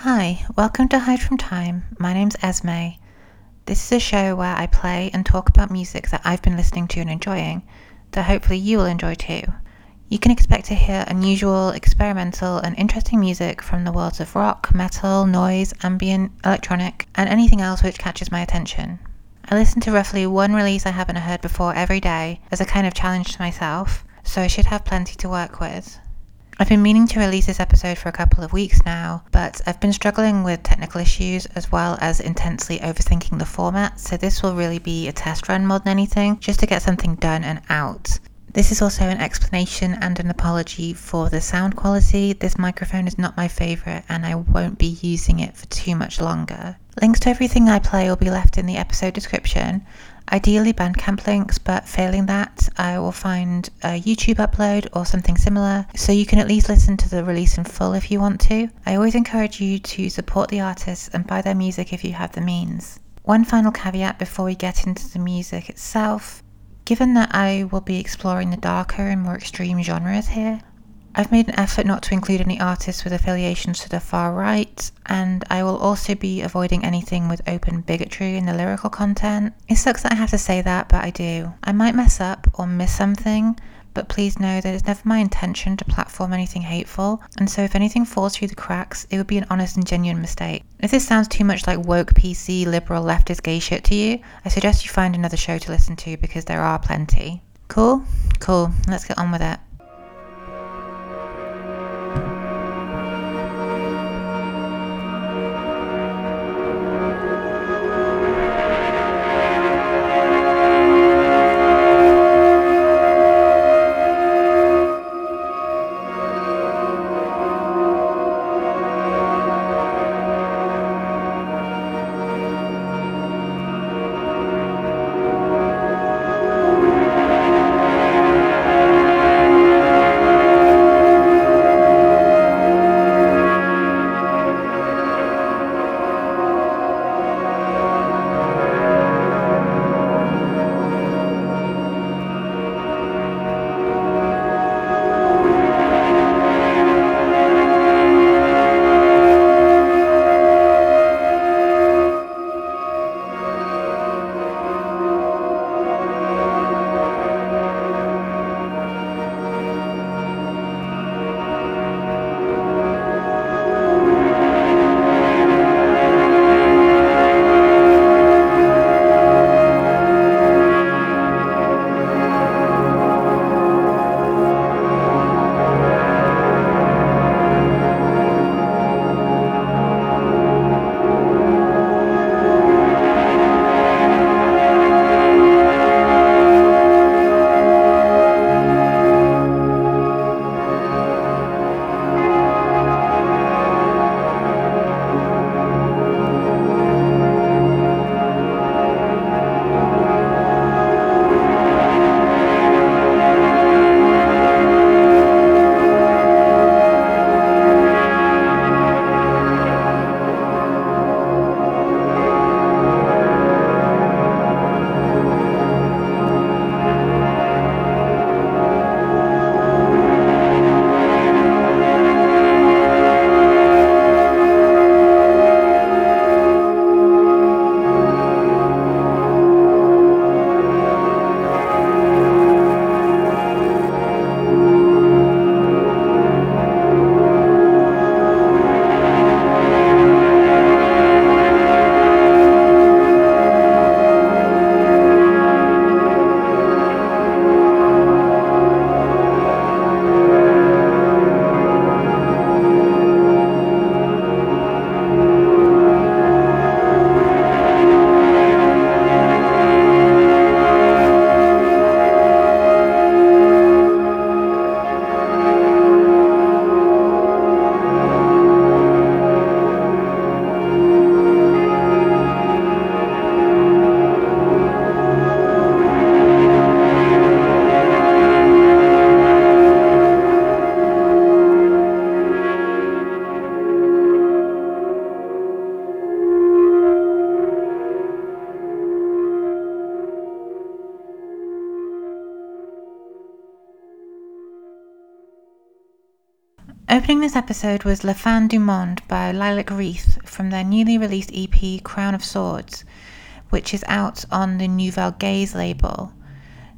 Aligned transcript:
Hi, 0.00 0.44
welcome 0.56 0.88
to 0.88 0.98
Hide 0.98 1.22
from 1.22 1.38
Time. 1.38 1.84
My 1.98 2.12
name's 2.12 2.36
Esme. 2.42 2.98
This 3.64 3.82
is 3.86 3.92
a 3.92 3.98
show 3.98 4.36
where 4.36 4.54
I 4.54 4.66
play 4.66 5.10
and 5.14 5.24
talk 5.24 5.48
about 5.48 5.70
music 5.70 6.10
that 6.10 6.20
I've 6.22 6.42
been 6.42 6.54
listening 6.54 6.86
to 6.88 7.00
and 7.00 7.08
enjoying, 7.08 7.62
that 8.10 8.26
hopefully 8.26 8.58
you 8.58 8.76
will 8.76 8.84
enjoy 8.84 9.14
too. 9.14 9.42
You 10.10 10.18
can 10.18 10.30
expect 10.30 10.66
to 10.66 10.74
hear 10.74 11.06
unusual, 11.08 11.70
experimental, 11.70 12.58
and 12.58 12.76
interesting 12.76 13.20
music 13.20 13.62
from 13.62 13.84
the 13.84 13.90
worlds 13.90 14.20
of 14.20 14.36
rock, 14.36 14.72
metal, 14.74 15.24
noise, 15.24 15.72
ambient, 15.82 16.30
electronic, 16.44 17.08
and 17.14 17.30
anything 17.30 17.62
else 17.62 17.82
which 17.82 17.98
catches 17.98 18.30
my 18.30 18.42
attention. 18.42 18.98
I 19.48 19.54
listen 19.54 19.80
to 19.80 19.92
roughly 19.92 20.26
one 20.26 20.52
release 20.52 20.84
I 20.84 20.90
haven't 20.90 21.16
heard 21.16 21.40
before 21.40 21.74
every 21.74 22.00
day 22.00 22.42
as 22.52 22.60
a 22.60 22.66
kind 22.66 22.86
of 22.86 22.92
challenge 22.92 23.32
to 23.32 23.42
myself, 23.42 24.04
so 24.22 24.42
I 24.42 24.46
should 24.46 24.66
have 24.66 24.84
plenty 24.84 25.16
to 25.16 25.28
work 25.30 25.58
with. 25.58 25.98
I've 26.58 26.70
been 26.70 26.82
meaning 26.82 27.06
to 27.08 27.20
release 27.20 27.44
this 27.44 27.60
episode 27.60 27.98
for 27.98 28.08
a 28.08 28.12
couple 28.12 28.42
of 28.42 28.54
weeks 28.54 28.82
now, 28.86 29.22
but 29.30 29.60
I've 29.66 29.78
been 29.78 29.92
struggling 29.92 30.42
with 30.42 30.62
technical 30.62 31.02
issues 31.02 31.44
as 31.54 31.70
well 31.70 31.98
as 32.00 32.18
intensely 32.18 32.78
overthinking 32.78 33.38
the 33.38 33.44
format, 33.44 34.00
so 34.00 34.16
this 34.16 34.42
will 34.42 34.54
really 34.54 34.78
be 34.78 35.06
a 35.06 35.12
test 35.12 35.50
run 35.50 35.66
more 35.66 35.80
than 35.80 35.88
anything, 35.88 36.38
just 36.38 36.60
to 36.60 36.66
get 36.66 36.80
something 36.80 37.16
done 37.16 37.44
and 37.44 37.60
out. 37.68 38.18
This 38.54 38.72
is 38.72 38.80
also 38.80 39.04
an 39.04 39.18
explanation 39.18 39.98
and 40.00 40.18
an 40.18 40.30
apology 40.30 40.94
for 40.94 41.28
the 41.28 41.42
sound 41.42 41.76
quality. 41.76 42.32
This 42.32 42.56
microphone 42.56 43.06
is 43.06 43.18
not 43.18 43.36
my 43.36 43.48
favourite 43.48 44.04
and 44.08 44.24
I 44.24 44.36
won't 44.36 44.78
be 44.78 44.96
using 45.02 45.40
it 45.40 45.54
for 45.54 45.66
too 45.66 45.94
much 45.94 46.22
longer. 46.22 46.78
Links 47.00 47.20
to 47.20 47.30
everything 47.30 47.68
I 47.68 47.78
play 47.78 48.08
will 48.08 48.16
be 48.16 48.30
left 48.30 48.58
in 48.58 48.66
the 48.66 48.76
episode 48.76 49.14
description. 49.14 49.84
Ideally, 50.32 50.72
Bandcamp 50.72 51.26
links, 51.26 51.58
but 51.58 51.86
failing 51.86 52.26
that, 52.26 52.68
I 52.76 52.98
will 52.98 53.12
find 53.12 53.68
a 53.82 54.00
YouTube 54.00 54.36
upload 54.36 54.88
or 54.92 55.04
something 55.06 55.36
similar 55.36 55.86
so 55.94 56.12
you 56.12 56.26
can 56.26 56.38
at 56.38 56.48
least 56.48 56.68
listen 56.68 56.96
to 56.96 57.08
the 57.08 57.24
release 57.24 57.58
in 57.58 57.64
full 57.64 57.92
if 57.92 58.10
you 58.10 58.20
want 58.20 58.40
to. 58.42 58.68
I 58.86 58.94
always 58.94 59.14
encourage 59.14 59.60
you 59.60 59.78
to 59.78 60.10
support 60.10 60.48
the 60.48 60.60
artists 60.60 61.08
and 61.08 61.26
buy 61.26 61.42
their 61.42 61.54
music 61.54 61.92
if 61.92 62.02
you 62.02 62.12
have 62.14 62.32
the 62.32 62.40
means. 62.40 62.98
One 63.22 63.44
final 63.44 63.72
caveat 63.72 64.18
before 64.18 64.46
we 64.46 64.54
get 64.54 64.86
into 64.86 65.08
the 65.08 65.18
music 65.18 65.68
itself 65.68 66.42
Given 66.86 67.14
that 67.14 67.34
I 67.34 67.64
will 67.64 67.80
be 67.80 67.98
exploring 67.98 68.50
the 68.50 68.56
darker 68.56 69.02
and 69.02 69.20
more 69.20 69.34
extreme 69.34 69.82
genres 69.82 70.28
here, 70.28 70.60
I've 71.18 71.32
made 71.32 71.48
an 71.48 71.58
effort 71.58 71.86
not 71.86 72.02
to 72.02 72.12
include 72.12 72.42
any 72.42 72.60
artists 72.60 73.02
with 73.02 73.14
affiliations 73.14 73.80
to 73.80 73.88
the 73.88 74.00
far 74.00 74.34
right, 74.34 74.90
and 75.06 75.42
I 75.48 75.62
will 75.62 75.78
also 75.78 76.14
be 76.14 76.42
avoiding 76.42 76.84
anything 76.84 77.26
with 77.26 77.48
open 77.48 77.80
bigotry 77.80 78.36
in 78.36 78.44
the 78.44 78.52
lyrical 78.52 78.90
content. 78.90 79.54
It 79.66 79.76
sucks 79.76 80.02
that 80.02 80.12
I 80.12 80.16
have 80.16 80.28
to 80.30 80.38
say 80.38 80.60
that, 80.60 80.90
but 80.90 81.02
I 81.02 81.08
do. 81.08 81.54
I 81.64 81.72
might 81.72 81.94
mess 81.94 82.20
up 82.20 82.46
or 82.58 82.66
miss 82.66 82.94
something, 82.94 83.58
but 83.94 84.10
please 84.10 84.38
know 84.38 84.60
that 84.60 84.74
it's 84.74 84.84
never 84.84 85.00
my 85.04 85.16
intention 85.16 85.78
to 85.78 85.86
platform 85.86 86.34
anything 86.34 86.60
hateful, 86.60 87.22
and 87.38 87.48
so 87.48 87.62
if 87.62 87.74
anything 87.74 88.04
falls 88.04 88.36
through 88.36 88.48
the 88.48 88.54
cracks, 88.54 89.06
it 89.08 89.16
would 89.16 89.26
be 89.26 89.38
an 89.38 89.46
honest 89.48 89.76
and 89.76 89.86
genuine 89.86 90.20
mistake. 90.20 90.64
If 90.80 90.90
this 90.90 91.06
sounds 91.08 91.28
too 91.28 91.44
much 91.44 91.66
like 91.66 91.86
woke 91.86 92.12
PC, 92.12 92.66
liberal, 92.66 93.02
leftist 93.02 93.42
gay 93.42 93.58
shit 93.58 93.84
to 93.84 93.94
you, 93.94 94.18
I 94.44 94.50
suggest 94.50 94.84
you 94.84 94.90
find 94.90 95.14
another 95.14 95.38
show 95.38 95.56
to 95.56 95.72
listen 95.72 95.96
to 95.96 96.18
because 96.18 96.44
there 96.44 96.60
are 96.60 96.78
plenty. 96.78 97.42
Cool? 97.68 98.04
Cool. 98.38 98.70
Let's 98.86 99.06
get 99.06 99.16
on 99.16 99.32
with 99.32 99.40
it. 99.40 99.58
Opening 296.88 297.18
this 297.18 297.34
episode 297.34 297.82
was 297.82 298.04
La 298.04 298.12
Fin 298.12 298.46
du 298.46 298.60
Monde 298.60 299.02
by 299.08 299.32
Lilac 299.32 299.70
Wreath 299.70 300.18
from 300.24 300.50
their 300.50 300.62
newly 300.62 300.98
released 300.98 301.32
EP 301.34 301.82
Crown 301.82 302.14
of 302.14 302.24
Swords, 302.24 302.84
which 303.50 303.74
is 303.74 303.84
out 303.88 304.24
on 304.30 304.58
the 304.58 304.68
Nouvelle 304.68 305.10
Gaze 305.10 305.52
label. 305.52 306.12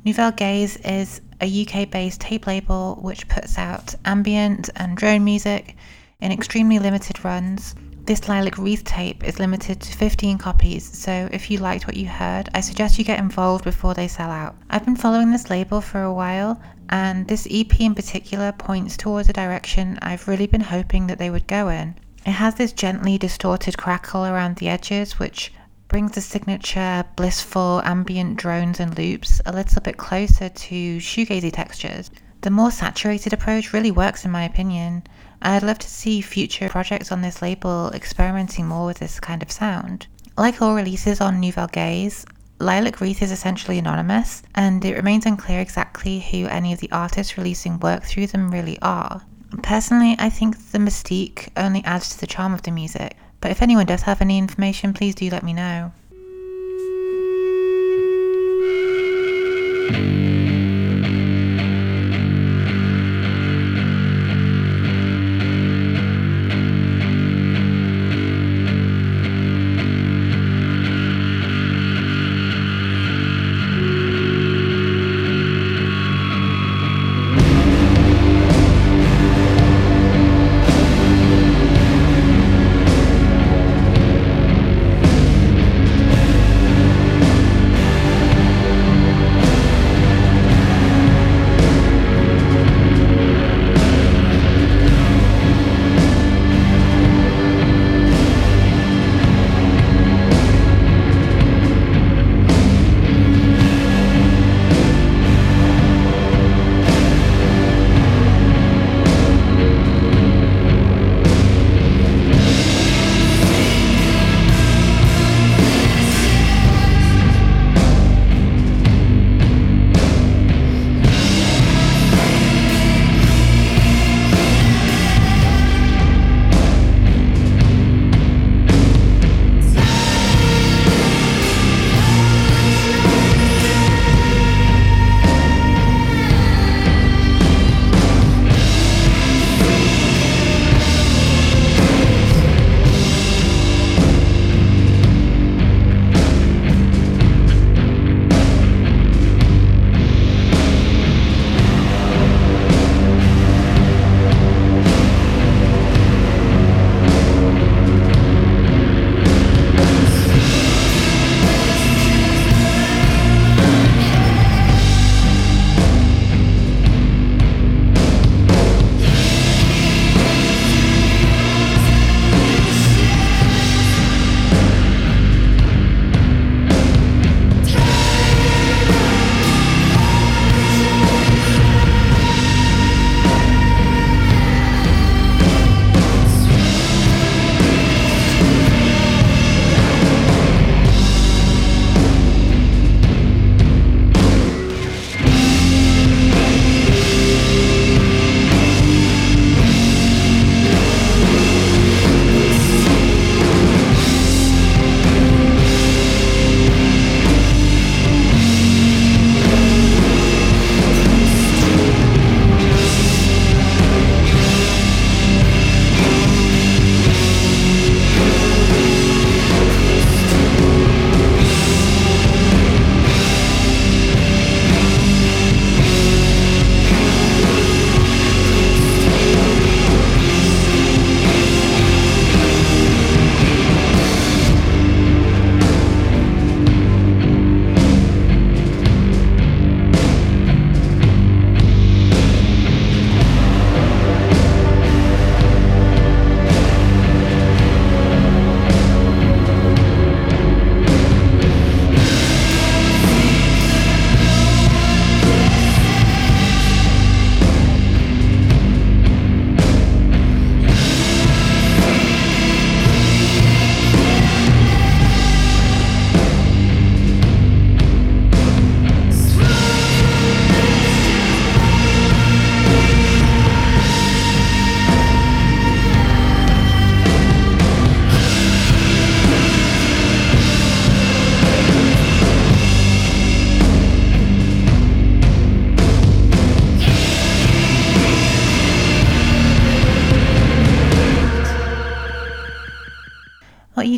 Nouvelle 0.07 0.33
Gaze 0.33 0.79
is 0.79 1.21
a 1.43 1.67
UK 1.67 1.91
based 1.91 2.23
tape 2.23 2.47
label 2.47 2.99
which 3.03 3.29
puts 3.29 3.59
out 3.59 3.95
ambient 4.07 4.71
and 4.77 4.97
drone 4.97 5.25
music 5.25 5.77
in 6.23 6.33
extremely 6.33 6.79
limited 6.79 7.23
runs. 7.23 7.75
This 8.07 8.31
Lilac 8.31 8.57
Wreath 8.57 8.85
tape 8.85 9.23
is 9.25 9.39
limited 9.39 9.79
to 9.83 9.93
15 9.93 10.39
copies, 10.39 10.91
so 10.99 11.29
if 11.31 11.51
you 11.51 11.59
liked 11.59 11.87
what 11.87 11.99
you 11.99 12.09
heard, 12.09 12.49
I 12.55 12.61
suggest 12.61 12.99
you 12.99 13.05
get 13.05 13.19
involved 13.19 13.63
before 13.63 13.93
they 13.93 14.09
sell 14.09 14.31
out. 14.31 14.57
I've 14.71 14.87
been 14.87 14.97
following 14.97 15.31
this 15.31 15.51
label 15.51 15.83
for 15.83 16.01
a 16.01 16.15
while, 16.15 16.59
and 16.89 17.29
this 17.29 17.47
EP 17.51 17.81
in 17.81 17.95
particular 17.95 18.53
points 18.53 18.97
towards 18.97 19.29
a 19.29 19.33
direction 19.33 19.99
I've 20.01 20.29
really 20.29 20.47
been 20.47 20.61
hoping 20.61 21.07
that 21.07 21.19
they 21.19 21.31
would 21.31 21.47
go 21.47 21.69
in. 21.69 21.95
It 22.27 22.33
has 22.33 22.57
this 22.57 22.73
gently 22.73 23.19
distorted 23.19 23.79
crackle 23.79 24.25
around 24.25 24.57
the 24.57 24.69
edges, 24.69 25.19
which 25.19 25.53
brings 25.89 26.13
the 26.13 26.21
signature 26.21 27.05
blissful 27.17 27.81
ambient 27.85 28.37
drones 28.37 28.79
and 28.79 28.97
loops 28.97 29.41
a 29.47 29.53
little 29.53 29.81
bit 29.81 29.97
closer 29.97 30.49
to 30.49 30.99
shoegazy 30.99 31.53
textures. 31.53 32.11
The 32.43 32.51
more 32.51 32.71
saturated 32.71 33.33
approach 33.33 33.73
really 33.73 33.91
works 33.91 34.25
in 34.25 34.31
my 34.31 34.45
opinion. 34.45 35.05
I'd 35.41 35.63
love 35.63 35.79
to 35.79 35.89
see 35.89 36.21
future 36.21 36.69
projects 36.69 37.11
on 37.11 37.23
this 37.23 37.41
label 37.41 37.91
experimenting 37.95 38.67
more 38.67 38.87
with 38.87 38.99
this 38.99 39.19
kind 39.19 39.43
of 39.43 39.51
sound. 39.51 40.07
Like 40.37 40.61
all 40.61 40.75
releases 40.75 41.21
on 41.21 41.41
Nouvelle 41.41 41.69
Gaze, 41.69 42.25
Lilac 42.61 43.01
Wreath 43.01 43.23
is 43.23 43.31
essentially 43.31 43.79
anonymous, 43.79 44.43
and 44.55 44.85
it 44.85 44.97
remains 44.97 45.27
unclear 45.27 45.61
exactly 45.61 46.19
who 46.19 46.47
any 46.47 46.73
of 46.73 46.81
the 46.81 46.91
artists 46.91 47.39
releasing 47.39 47.79
work 47.79 48.03
through 48.03 48.27
them 48.27 48.51
really 48.51 48.79
are. 48.83 49.23
Personally, 49.63 50.17
I 50.19 50.29
think 50.29 50.73
the 50.73 50.79
mystique 50.79 51.49
only 51.57 51.85
adds 51.85 52.11
to 52.11 52.21
the 52.21 52.27
charm 52.27 52.53
of 52.53 52.63
the 52.63 52.73
music, 52.73 53.17
but 53.41 53.53
if 53.53 53.63
anyone 53.63 53.87
does 53.87 54.03
have 54.03 54.21
any 54.21 54.39
information, 54.39 54.93
please 54.93 55.15
do 55.15 55.31
let 55.31 55.45
me 55.45 55.53
know. 55.53 55.93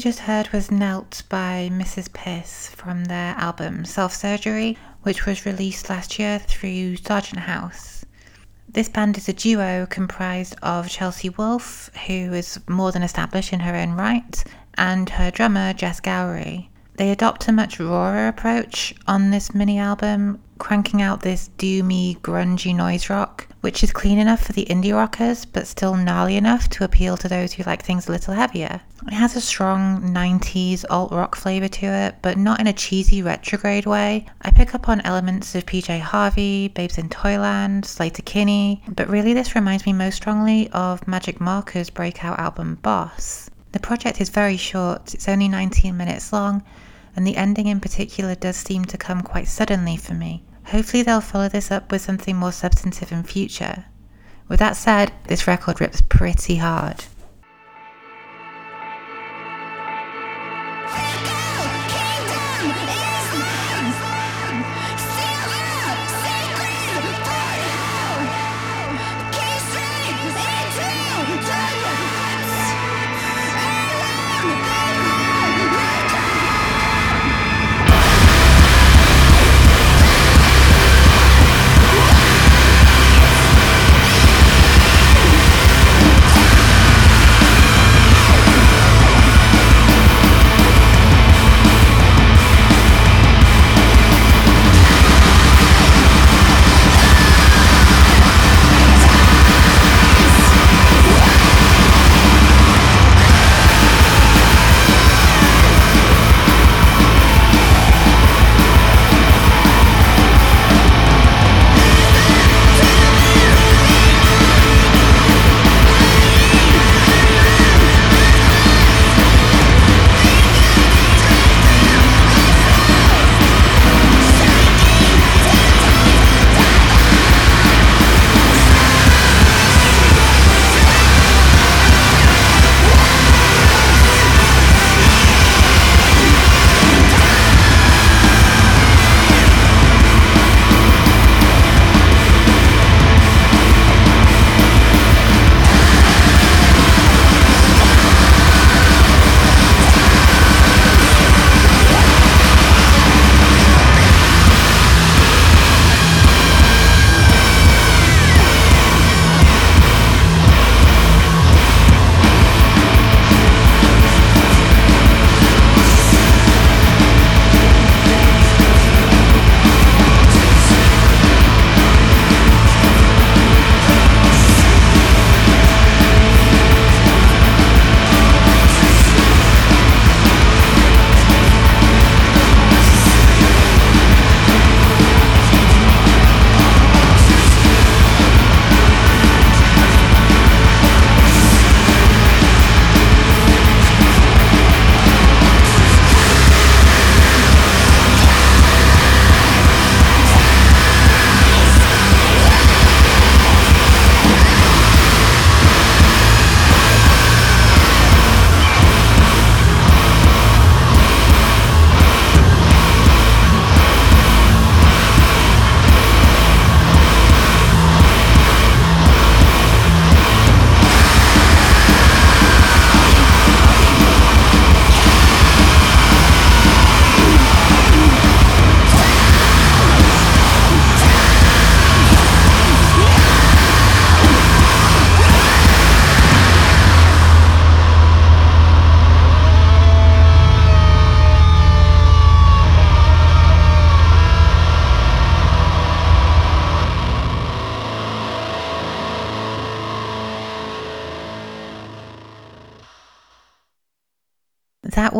You 0.01 0.05
just 0.05 0.21
heard 0.21 0.49
was 0.49 0.71
Knelt 0.71 1.25
by 1.29 1.69
Mrs. 1.71 2.11
Piss 2.11 2.71
from 2.71 3.05
their 3.05 3.35
album 3.35 3.85
Self 3.85 4.15
Surgery, 4.15 4.79
which 5.03 5.27
was 5.27 5.45
released 5.45 5.91
last 5.91 6.19
year 6.19 6.39
through 6.39 6.97
Sargent 6.97 7.41
House. 7.41 8.07
This 8.67 8.89
band 8.89 9.19
is 9.19 9.29
a 9.29 9.35
duo 9.35 9.85
comprised 9.85 10.57
of 10.63 10.89
Chelsea 10.89 11.29
Wolfe, 11.29 11.91
who 12.07 12.33
is 12.33 12.59
more 12.67 12.93
than 12.93 13.03
established 13.03 13.53
in 13.53 13.61
her 13.61 13.77
own 13.77 13.93
right, 13.93 14.43
and 14.79 15.11
her 15.11 15.31
drummer 15.31 15.75
Jess 15.75 16.01
Gowrie. 16.01 16.71
They 16.97 17.11
adopt 17.11 17.47
a 17.49 17.53
much 17.53 17.79
rawer 17.79 18.27
approach 18.27 18.95
on 19.07 19.31
this 19.31 19.55
mini 19.55 19.79
album, 19.79 20.41
cranking 20.61 21.03
out 21.03 21.23
this 21.23 21.51
doomy, 21.59 22.17
grungy 22.21 22.77
noise 22.77 23.11
rock, 23.11 23.49
which 23.63 23.83
is 23.83 23.91
clean 23.91 24.19
enough 24.19 24.45
for 24.45 24.53
the 24.53 24.67
indie 24.67 24.95
rockers, 24.95 25.45
but 25.45 25.67
still 25.67 25.97
gnarly 25.97 26.37
enough 26.37 26.69
to 26.69 26.85
appeal 26.85 27.17
to 27.17 27.29
those 27.29 27.53
who 27.53 27.65
like 27.65 27.83
things 27.83 28.07
a 28.07 28.13
little 28.13 28.35
heavier. 28.35 28.81
It 29.07 29.15
has 29.15 29.35
a 29.35 29.41
strong 29.41 30.03
90s 30.03 30.85
alt 30.89 31.11
rock 31.11 31.35
flavour 31.35 31.69
to 31.69 31.87
it, 31.87 32.17
but 32.23 32.39
not 32.39 32.61
in 32.61 32.67
a 32.67 32.73
cheesy 32.73 33.23
retrograde 33.23 33.87
way. 33.87 34.27
I 34.43 34.51
pick 34.51 34.75
up 34.75 34.89
on 34.89 35.01
elements 35.01 35.55
of 35.55 35.67
PJ 35.67 35.99
Harvey, 36.01 36.69
Babes 36.69 36.99
in 36.99 37.09
Toyland, 37.09 37.85
Sleater-Kinney, 37.85 38.83
but 38.89 39.09
really 39.09 39.33
this 39.33 39.55
reminds 39.55 39.87
me 39.87 39.93
most 39.93 40.17
strongly 40.17 40.69
of 40.73 41.01
Magik 41.07 41.41
Markers 41.41 41.91
breakout 41.91 42.39
album 42.39 42.77
Boss. 42.83 43.51
The 43.73 43.81
project 43.81 44.21
is 44.21 44.29
very 44.29 44.57
short, 44.57 45.15
it's 45.15 45.29
only 45.29 45.49
19 45.49 45.97
minutes 45.97 46.33
long, 46.33 46.63
and 47.17 47.27
the 47.27 47.37
ending 47.37 47.67
in 47.67 47.81
particular 47.81 48.35
does 48.35 48.57
seem 48.57 48.85
to 48.85 48.99
come 48.99 49.23
quite 49.23 49.49
suddenly 49.49 49.97
for 49.97 50.15
me. 50.15 50.43
Hopefully, 50.71 51.03
they'll 51.03 51.21
follow 51.21 51.49
this 51.49 51.71
up 51.71 51.91
with 51.91 52.01
something 52.01 52.37
more 52.37 52.53
substantive 52.53 53.11
in 53.13 53.25
future. 53.25 53.87
With 54.49 54.61
that 54.61 54.77
said, 54.77 55.13
this 55.25 55.47
record 55.47 55.81
rips 55.81 56.01
pretty 56.01 56.57
hard. 56.57 57.05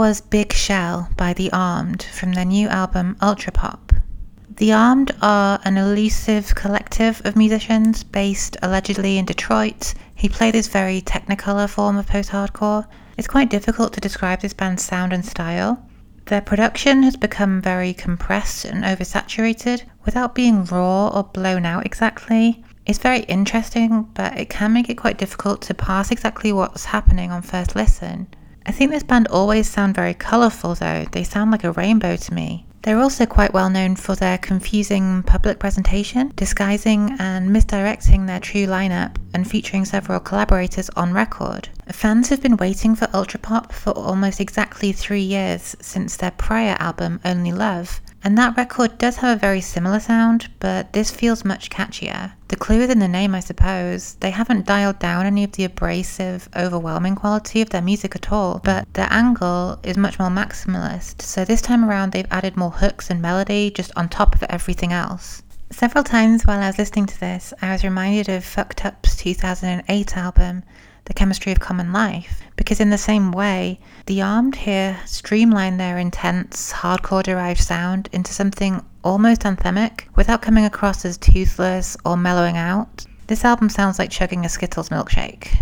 Was 0.01 0.23
Big 0.23 0.55
Shell 0.55 1.11
by 1.19 1.35
The 1.35 1.53
Armed 1.53 2.03
from 2.05 2.33
their 2.33 2.47
new 2.47 2.69
album 2.69 3.19
Ultrapop. 3.21 4.01
The 4.49 4.73
Armed 4.73 5.15
are 5.21 5.61
an 5.63 5.77
elusive 5.77 6.55
collective 6.55 7.21
of 7.27 7.37
musicians 7.37 8.03
based 8.03 8.57
allegedly 8.63 9.19
in 9.19 9.27
Detroit 9.27 9.93
who 10.17 10.31
play 10.31 10.53
this 10.53 10.69
very 10.69 11.03
technicolor 11.03 11.69
form 11.69 11.99
of 11.99 12.07
post 12.07 12.31
hardcore. 12.31 12.87
It's 13.19 13.29
quite 13.29 13.51
difficult 13.51 13.93
to 13.93 14.01
describe 14.01 14.41
this 14.41 14.55
band's 14.55 14.83
sound 14.83 15.13
and 15.13 15.23
style. 15.23 15.87
Their 16.25 16.41
production 16.41 17.03
has 17.03 17.17
become 17.17 17.61
very 17.61 17.93
compressed 17.93 18.65
and 18.65 18.85
oversaturated 18.85 19.83
without 20.07 20.35
being 20.35 20.65
raw 20.65 21.09
or 21.09 21.25
blown 21.25 21.67
out 21.67 21.85
exactly. 21.85 22.65
It's 22.87 22.99
very 22.99 23.21
interesting, 23.25 24.09
but 24.15 24.39
it 24.39 24.49
can 24.49 24.73
make 24.73 24.89
it 24.89 24.95
quite 24.95 25.19
difficult 25.19 25.61
to 25.61 25.75
pass 25.75 26.11
exactly 26.11 26.55
what's 26.55 26.87
happening 26.87 27.31
on 27.31 27.43
first 27.43 27.77
listen 27.77 28.29
I 28.71 28.73
think 28.73 28.93
this 28.93 29.03
band 29.03 29.27
always 29.27 29.69
sound 29.69 29.97
very 29.97 30.15
colourful 30.15 30.77
though, 30.77 31.05
they 31.11 31.25
sound 31.25 31.51
like 31.51 31.65
a 31.65 31.73
rainbow 31.73 32.15
to 32.15 32.33
me. 32.33 32.67
They're 32.83 33.01
also 33.01 33.27
quite 33.27 33.53
well 33.53 33.69
known 33.69 33.97
for 33.97 34.15
their 34.15 34.39
confusing 34.39 35.25
public 35.25 35.59
presentation, 35.59 36.33
disguising 36.37 37.17
and 37.19 37.53
misdirecting 37.53 38.27
their 38.27 38.39
true 38.39 38.67
lineup, 38.67 39.17
and 39.35 39.51
featuring 39.51 39.85
several 39.85 40.21
collaborators 40.21 40.89
on 40.91 41.13
record. 41.13 41.69
Fans 41.89 42.29
have 42.29 42.41
been 42.41 42.57
waiting 42.59 42.95
for 42.95 43.09
Ultrapop 43.09 43.73
for 43.73 43.91
almost 43.91 44.39
exactly 44.39 44.93
three 44.93 45.21
years 45.21 45.75
since 45.81 46.17
their 46.17 46.31
prior 46.31 46.77
album, 46.79 47.19
Only 47.25 47.51
Love, 47.51 48.01
and 48.23 48.37
that 48.37 48.57
record 48.57 48.99
does 48.99 49.17
have 49.17 49.37
a 49.37 49.41
very 49.41 49.61
similar 49.61 49.99
sound, 49.99 50.51
but 50.61 50.93
this 50.93 51.11
feels 51.11 51.45
much 51.45 51.71
catchier. 51.71 52.33
The 52.49 52.57
clue 52.57 52.83
is 52.83 52.91
in 52.91 52.99
the 52.99 53.09
name, 53.09 53.35
I 53.35 53.41
suppose. 53.41 54.15
They 54.21 54.31
haven't 54.31 54.67
dialed 54.67 54.99
down 54.99 55.25
any 55.25 55.45
of 55.45 55.53
the 55.53 55.65
abrasive, 55.65 56.49
overwhelming 56.55 57.15
quality 57.15 57.63
of 57.63 57.71
their 57.71 57.81
music 57.81 58.15
at 58.15 58.31
all, 58.31 58.61
but 58.63 58.93
their 58.93 59.09
angle 59.11 59.79
is 59.83 59.97
much 59.97 60.19
more 60.19 60.29
maximalist, 60.29 61.23
so 61.23 61.45
this 61.45 61.63
time 61.63 61.85
around 61.85 62.13
they've 62.13 62.27
added 62.31 62.57
more 62.57 62.73
hooks 62.73 63.09
and 63.09 63.23
melody 63.23 63.71
just 63.71 63.93
on 63.97 64.09
top 64.09 64.35
of 64.35 64.43
everything 64.45 64.93
else. 64.93 65.43
Several 65.71 66.03
times 66.03 66.45
while 66.45 66.61
I 66.61 66.67
was 66.67 66.79
listening 66.79 67.07
to 67.07 67.21
this, 67.21 67.55
I 67.63 67.73
was 67.73 67.85
reminded 67.85 68.29
of 68.29 68.45
Fucked 68.45 68.85
Up's 68.85 69.17
2008 69.17 70.17
album, 70.17 70.65
the 71.11 71.15
chemistry 71.15 71.51
of 71.51 71.59
common 71.59 71.93
life. 71.93 72.41
Because, 72.55 72.79
in 72.79 72.91
the 72.91 72.97
same 72.97 73.33
way, 73.33 73.81
the 74.07 74.23
Armed 74.23 74.55
here 74.55 74.97
streamline 75.05 75.77
their 75.77 75.99
intense, 75.99 76.73
hardcore 76.73 77.25
derived 77.25 77.61
sound 77.61 78.09
into 78.13 78.33
something 78.33 78.85
almost 79.03 79.41
anthemic 79.41 80.03
without 80.15 80.41
coming 80.41 80.65
across 80.65 81.05
as 81.05 81.19
toothless 81.19 81.97
or 82.05 82.17
mellowing 82.17 82.57
out. 82.57 83.07
This 83.27 83.45
album 83.45 83.71
sounds 83.71 83.99
like 83.99 84.11
chugging 84.11 84.45
a 84.45 84.49
Skittles 84.49 84.89
milkshake. 84.89 85.59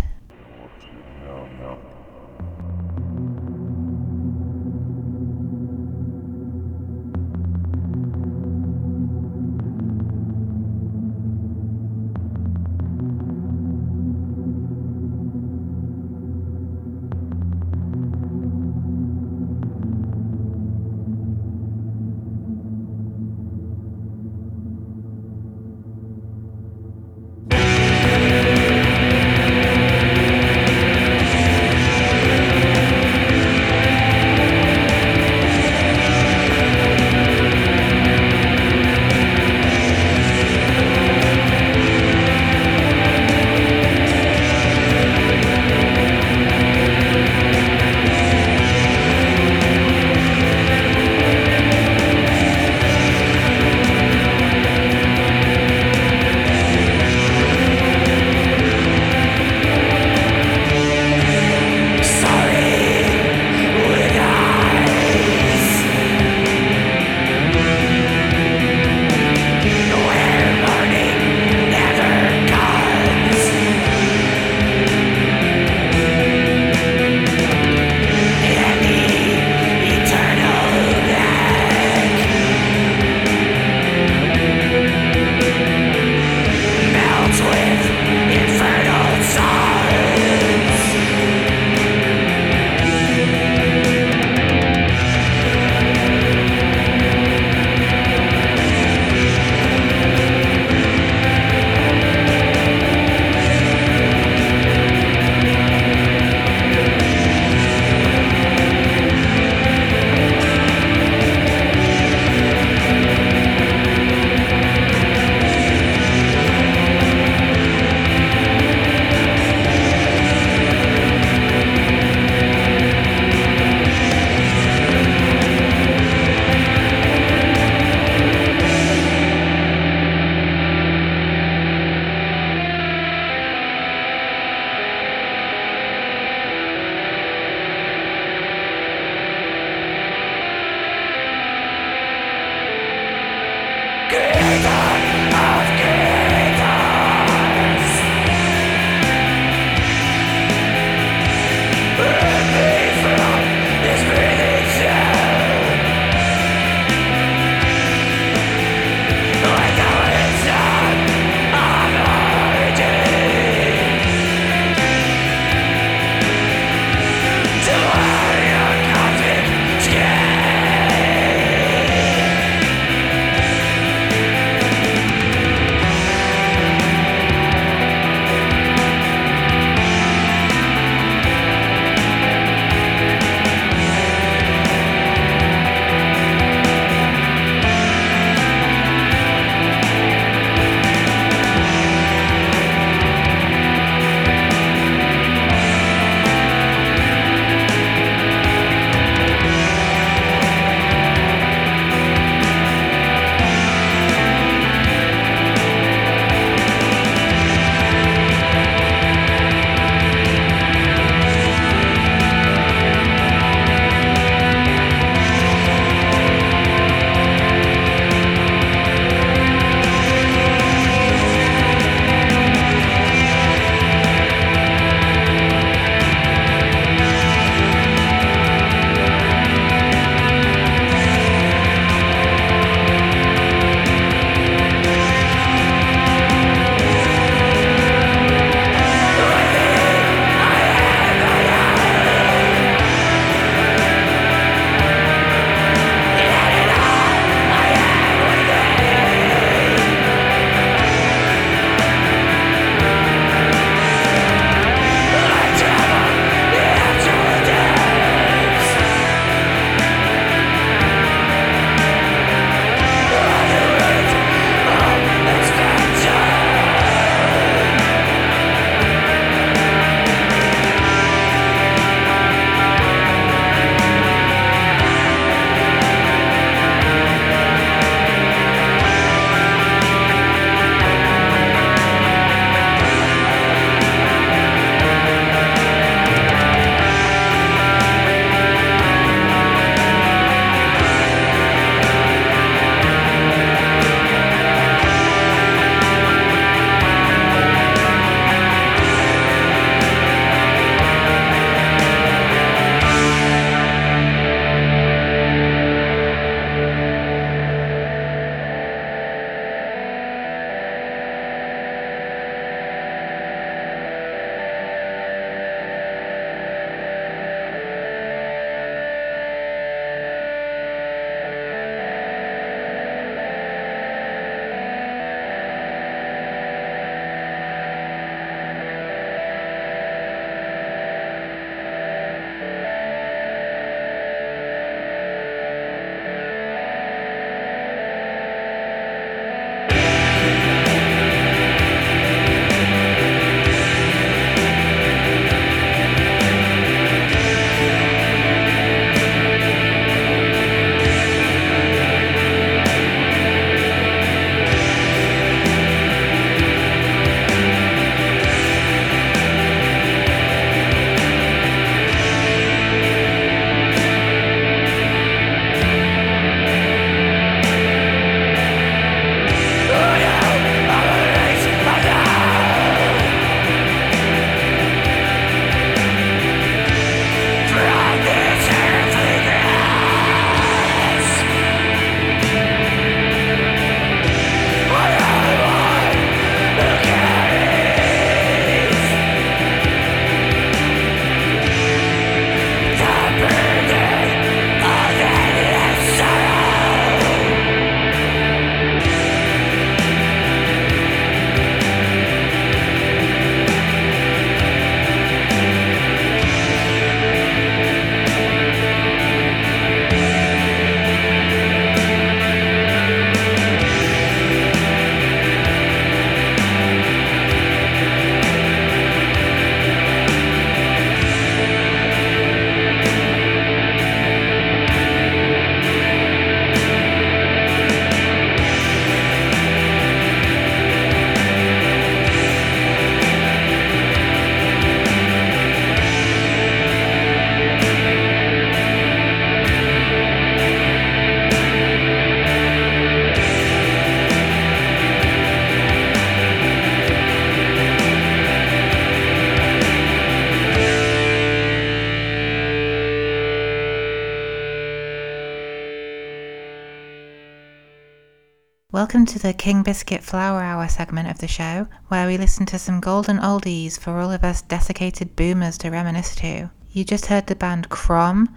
Welcome 458.89 459.05
to 459.05 459.19
the 459.19 459.33
King 459.33 459.61
Biscuit 459.61 460.01
Flower 460.01 460.41
Hour 460.41 460.67
segment 460.67 461.11
of 461.11 461.19
the 461.19 461.27
show, 461.27 461.67
where 461.89 462.07
we 462.07 462.17
listen 462.17 462.47
to 462.47 462.57
some 462.57 462.79
golden 462.79 463.19
oldies 463.19 463.77
for 463.77 463.99
all 463.99 464.11
of 464.11 464.23
us 464.23 464.41
desiccated 464.41 465.15
boomers 465.15 465.59
to 465.59 465.69
reminisce 465.69 466.15
to. 466.15 466.49
You 466.71 466.83
just 466.83 467.05
heard 467.05 467.27
the 467.27 467.35
band 467.35 467.69
Krohm 467.69 468.29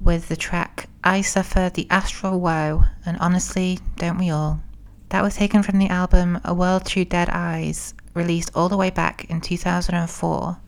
with 0.00 0.26
the 0.26 0.34
track 0.34 0.88
I 1.04 1.20
Suffer 1.20 1.70
the 1.72 1.86
Astral 1.90 2.40
Woe, 2.40 2.86
and 3.06 3.18
honestly, 3.18 3.78
don't 3.98 4.18
we 4.18 4.30
all? 4.30 4.64
That 5.10 5.22
was 5.22 5.36
taken 5.36 5.62
from 5.62 5.78
the 5.78 5.90
album 5.90 6.40
A 6.44 6.52
World 6.52 6.84
Through 6.84 7.04
Dead 7.04 7.28
Eyes, 7.30 7.94
released 8.12 8.50
all 8.52 8.68
the 8.68 8.76
way 8.76 8.90
back 8.90 9.26
in 9.30 9.40
2004. 9.40 10.58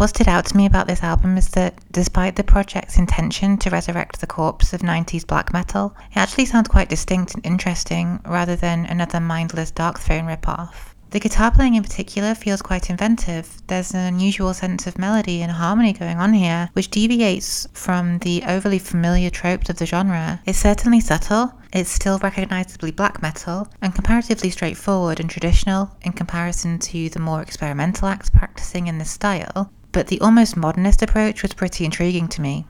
What 0.00 0.08
stood 0.08 0.28
out 0.28 0.46
to 0.46 0.56
me 0.56 0.64
about 0.64 0.86
this 0.86 1.02
album 1.02 1.36
is 1.36 1.48
that 1.48 1.74
despite 1.92 2.34
the 2.34 2.42
project's 2.42 2.96
intention 2.96 3.58
to 3.58 3.68
resurrect 3.68 4.18
the 4.18 4.26
corpse 4.26 4.72
of 4.72 4.80
90s 4.80 5.26
black 5.26 5.52
metal, 5.52 5.94
it 6.12 6.16
actually 6.16 6.46
sounds 6.46 6.68
quite 6.68 6.88
distinct 6.88 7.34
and 7.34 7.44
interesting 7.44 8.18
rather 8.24 8.56
than 8.56 8.86
another 8.86 9.20
mindless 9.20 9.70
Darkthrone 9.70 10.24
ripoff. 10.24 10.94
The 11.10 11.20
guitar 11.20 11.50
playing 11.50 11.74
in 11.74 11.82
particular 11.82 12.34
feels 12.34 12.62
quite 12.62 12.88
inventive. 12.88 13.60
There's 13.66 13.92
an 13.92 14.00
unusual 14.00 14.54
sense 14.54 14.86
of 14.86 14.96
melody 14.96 15.42
and 15.42 15.52
harmony 15.52 15.92
going 15.92 16.16
on 16.16 16.32
here, 16.32 16.70
which 16.72 16.88
deviates 16.88 17.68
from 17.74 18.20
the 18.20 18.42
overly 18.48 18.78
familiar 18.78 19.28
tropes 19.28 19.68
of 19.68 19.76
the 19.76 19.84
genre. 19.84 20.40
It's 20.46 20.58
certainly 20.58 21.00
subtle, 21.00 21.52
it's 21.74 21.90
still 21.90 22.18
recognisably 22.20 22.90
black 22.90 23.20
metal, 23.20 23.68
and 23.82 23.94
comparatively 23.94 24.48
straightforward 24.48 25.20
and 25.20 25.28
traditional 25.28 25.90
in 26.00 26.12
comparison 26.12 26.78
to 26.78 27.10
the 27.10 27.18
more 27.18 27.42
experimental 27.42 28.08
acts 28.08 28.30
practicing 28.30 28.86
in 28.86 28.96
this 28.96 29.10
style, 29.10 29.70
but 29.92 30.06
the 30.06 30.20
almost 30.20 30.56
modernist 30.56 31.02
approach 31.02 31.42
was 31.42 31.54
pretty 31.54 31.84
intriguing 31.84 32.28
to 32.28 32.40
me. 32.40 32.66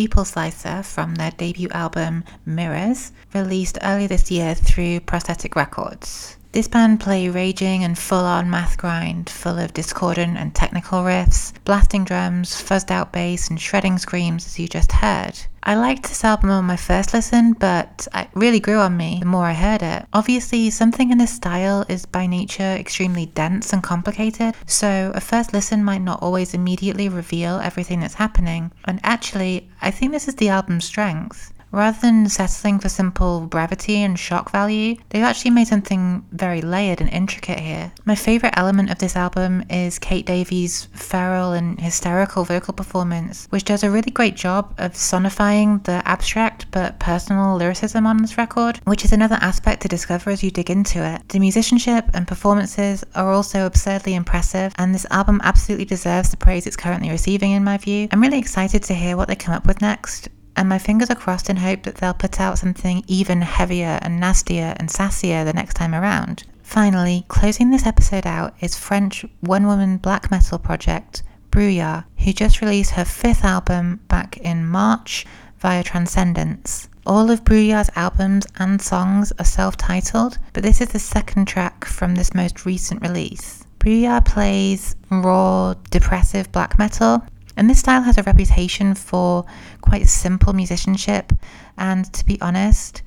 Pupil 0.00 0.24
Slicer 0.24 0.82
from 0.82 1.16
their 1.16 1.30
debut 1.32 1.68
album 1.72 2.24
Mirrors, 2.46 3.12
released 3.34 3.76
earlier 3.82 4.08
this 4.08 4.30
year 4.30 4.54
through 4.54 5.00
Prosthetic 5.00 5.54
Records. 5.54 6.38
This 6.52 6.66
band 6.66 6.98
play 6.98 7.28
raging 7.28 7.84
and 7.84 7.96
full 7.96 8.24
on 8.24 8.50
math 8.50 8.76
grind, 8.76 9.30
full 9.30 9.56
of 9.56 9.72
discordant 9.72 10.36
and 10.36 10.52
technical 10.52 11.04
riffs, 11.04 11.52
blasting 11.64 12.04
drums, 12.04 12.60
fuzzed 12.60 12.90
out 12.90 13.12
bass, 13.12 13.48
and 13.48 13.60
shredding 13.60 13.98
screams, 13.98 14.46
as 14.46 14.58
you 14.58 14.66
just 14.66 14.90
heard. 14.90 15.38
I 15.62 15.76
liked 15.76 16.08
this 16.08 16.24
album 16.24 16.50
on 16.50 16.64
my 16.64 16.74
first 16.74 17.14
listen, 17.14 17.52
but 17.52 18.08
it 18.12 18.28
really 18.34 18.58
grew 18.58 18.78
on 18.78 18.96
me 18.96 19.18
the 19.20 19.26
more 19.26 19.44
I 19.44 19.52
heard 19.52 19.82
it. 19.84 20.06
Obviously, 20.12 20.70
something 20.70 21.12
in 21.12 21.18
this 21.18 21.30
style 21.32 21.86
is 21.88 22.04
by 22.04 22.26
nature 22.26 22.62
extremely 22.62 23.26
dense 23.26 23.72
and 23.72 23.80
complicated, 23.80 24.56
so 24.66 25.12
a 25.14 25.20
first 25.20 25.52
listen 25.52 25.84
might 25.84 26.02
not 26.02 26.20
always 26.20 26.52
immediately 26.52 27.08
reveal 27.08 27.60
everything 27.60 28.00
that's 28.00 28.14
happening. 28.14 28.72
And 28.86 28.98
actually, 29.04 29.70
I 29.80 29.92
think 29.92 30.10
this 30.10 30.26
is 30.26 30.34
the 30.34 30.48
album's 30.48 30.86
strength. 30.86 31.52
Rather 31.72 31.98
than 32.00 32.28
settling 32.28 32.80
for 32.80 32.88
simple 32.88 33.42
brevity 33.42 34.02
and 34.02 34.18
shock 34.18 34.50
value, 34.50 34.96
they've 35.10 35.22
actually 35.22 35.52
made 35.52 35.68
something 35.68 36.24
very 36.32 36.60
layered 36.60 37.00
and 37.00 37.10
intricate 37.10 37.60
here. 37.60 37.92
My 38.04 38.16
favourite 38.16 38.54
element 38.56 38.90
of 38.90 38.98
this 38.98 39.14
album 39.14 39.64
is 39.70 39.98
Kate 39.98 40.26
Davies' 40.26 40.88
feral 40.92 41.52
and 41.52 41.80
hysterical 41.80 42.44
vocal 42.44 42.74
performance, 42.74 43.46
which 43.50 43.64
does 43.64 43.84
a 43.84 43.90
really 43.90 44.10
great 44.10 44.34
job 44.34 44.74
of 44.78 44.94
sonifying 44.94 45.84
the 45.84 46.02
abstract 46.08 46.66
but 46.72 46.98
personal 46.98 47.56
lyricism 47.56 48.04
on 48.04 48.16
this 48.16 48.36
record, 48.36 48.80
which 48.84 49.04
is 49.04 49.12
another 49.12 49.38
aspect 49.40 49.82
to 49.82 49.88
discover 49.88 50.30
as 50.30 50.42
you 50.42 50.50
dig 50.50 50.70
into 50.70 51.04
it. 51.04 51.28
The 51.28 51.38
musicianship 51.38 52.06
and 52.14 52.26
performances 52.26 53.04
are 53.14 53.32
also 53.32 53.66
absurdly 53.66 54.14
impressive, 54.14 54.74
and 54.76 54.92
this 54.92 55.06
album 55.10 55.40
absolutely 55.44 55.84
deserves 55.84 56.30
the 56.30 56.36
praise 56.36 56.66
it's 56.66 56.76
currently 56.76 57.10
receiving, 57.10 57.52
in 57.52 57.62
my 57.62 57.78
view. 57.78 58.08
I'm 58.10 58.20
really 58.20 58.38
excited 58.38 58.82
to 58.84 58.94
hear 58.94 59.16
what 59.16 59.28
they 59.28 59.36
come 59.36 59.54
up 59.54 59.66
with 59.66 59.80
next 59.80 60.28
and 60.56 60.68
my 60.68 60.78
fingers 60.78 61.10
are 61.10 61.14
crossed 61.14 61.48
in 61.50 61.56
hope 61.56 61.82
that 61.84 61.96
they'll 61.96 62.14
put 62.14 62.40
out 62.40 62.58
something 62.58 63.04
even 63.06 63.42
heavier 63.42 63.98
and 64.02 64.20
nastier 64.20 64.74
and 64.78 64.88
sassier 64.88 65.44
the 65.44 65.52
next 65.52 65.74
time 65.74 65.94
around. 65.94 66.44
Finally, 66.62 67.24
closing 67.28 67.70
this 67.70 67.86
episode 67.86 68.26
out 68.26 68.54
is 68.60 68.76
French 68.76 69.24
one 69.40 69.66
woman 69.66 69.96
black 69.96 70.30
metal 70.30 70.58
project 70.58 71.22
Brouillard, 71.50 72.04
who 72.18 72.32
just 72.32 72.60
released 72.60 72.92
her 72.92 73.04
fifth 73.04 73.44
album 73.44 74.00
back 74.06 74.36
in 74.36 74.66
March 74.66 75.26
via 75.58 75.82
Transcendance. 75.82 76.88
All 77.06 77.30
of 77.30 77.44
Brouillard's 77.44 77.90
albums 77.96 78.46
and 78.58 78.80
songs 78.80 79.32
are 79.38 79.44
self 79.44 79.76
titled, 79.76 80.38
but 80.52 80.62
this 80.62 80.80
is 80.80 80.88
the 80.90 80.98
second 80.98 81.46
track 81.46 81.84
from 81.84 82.14
this 82.14 82.34
most 82.34 82.64
recent 82.64 83.02
release. 83.02 83.64
Brouillard 83.80 84.26
plays 84.26 84.94
raw, 85.10 85.74
depressive 85.90 86.52
black 86.52 86.78
metal, 86.78 87.24
and 87.60 87.68
this 87.68 87.80
style 87.80 88.00
has 88.00 88.16
a 88.16 88.22
reputation 88.22 88.94
for 88.94 89.44
quite 89.82 90.08
simple 90.08 90.54
musicianship 90.54 91.30
and, 91.76 92.10
to 92.14 92.24
be 92.24 92.40
honest, 92.40 93.02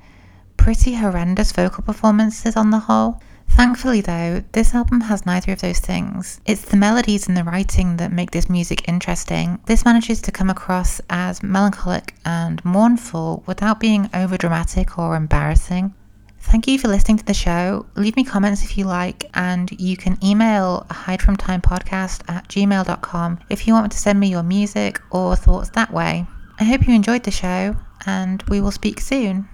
pretty 0.56 0.94
horrendous 0.94 1.50
vocal 1.50 1.82
performances 1.82 2.54
on 2.54 2.70
the 2.70 2.78
whole. 2.78 3.20
Thankfully, 3.48 4.00
though, 4.00 4.44
this 4.52 4.72
album 4.72 5.00
has 5.00 5.26
neither 5.26 5.50
of 5.50 5.60
those 5.60 5.80
things. 5.80 6.40
It's 6.46 6.66
the 6.66 6.76
melodies 6.76 7.26
and 7.26 7.36
the 7.36 7.42
writing 7.42 7.96
that 7.96 8.12
make 8.12 8.30
this 8.30 8.48
music 8.48 8.88
interesting. 8.88 9.58
This 9.66 9.84
manages 9.84 10.22
to 10.22 10.30
come 10.30 10.50
across 10.50 11.00
as 11.10 11.42
melancholic 11.42 12.14
and 12.24 12.64
mournful 12.64 13.42
without 13.46 13.80
being 13.80 14.04
overdramatic 14.10 14.96
or 14.96 15.16
embarrassing. 15.16 15.92
Thank 16.46 16.68
you 16.68 16.78
for 16.78 16.88
listening 16.88 17.16
to 17.16 17.24
the 17.24 17.34
show. 17.34 17.86
Leave 17.96 18.14
me 18.16 18.22
comments 18.22 18.62
if 18.62 18.78
you 18.78 18.84
like, 18.84 19.28
and 19.34 19.70
you 19.80 19.96
can 19.96 20.18
email 20.22 20.86
hidefromtimepodcast 20.90 22.30
at 22.30 22.48
gmail.com 22.48 23.40
if 23.50 23.66
you 23.66 23.72
want 23.72 23.90
to 23.90 23.98
send 23.98 24.20
me 24.20 24.28
your 24.28 24.44
music 24.44 25.00
or 25.10 25.34
thoughts 25.34 25.70
that 25.70 25.92
way. 25.92 26.26
I 26.60 26.64
hope 26.64 26.86
you 26.86 26.94
enjoyed 26.94 27.24
the 27.24 27.32
show, 27.32 27.74
and 28.06 28.42
we 28.44 28.60
will 28.60 28.70
speak 28.70 29.00
soon. 29.00 29.48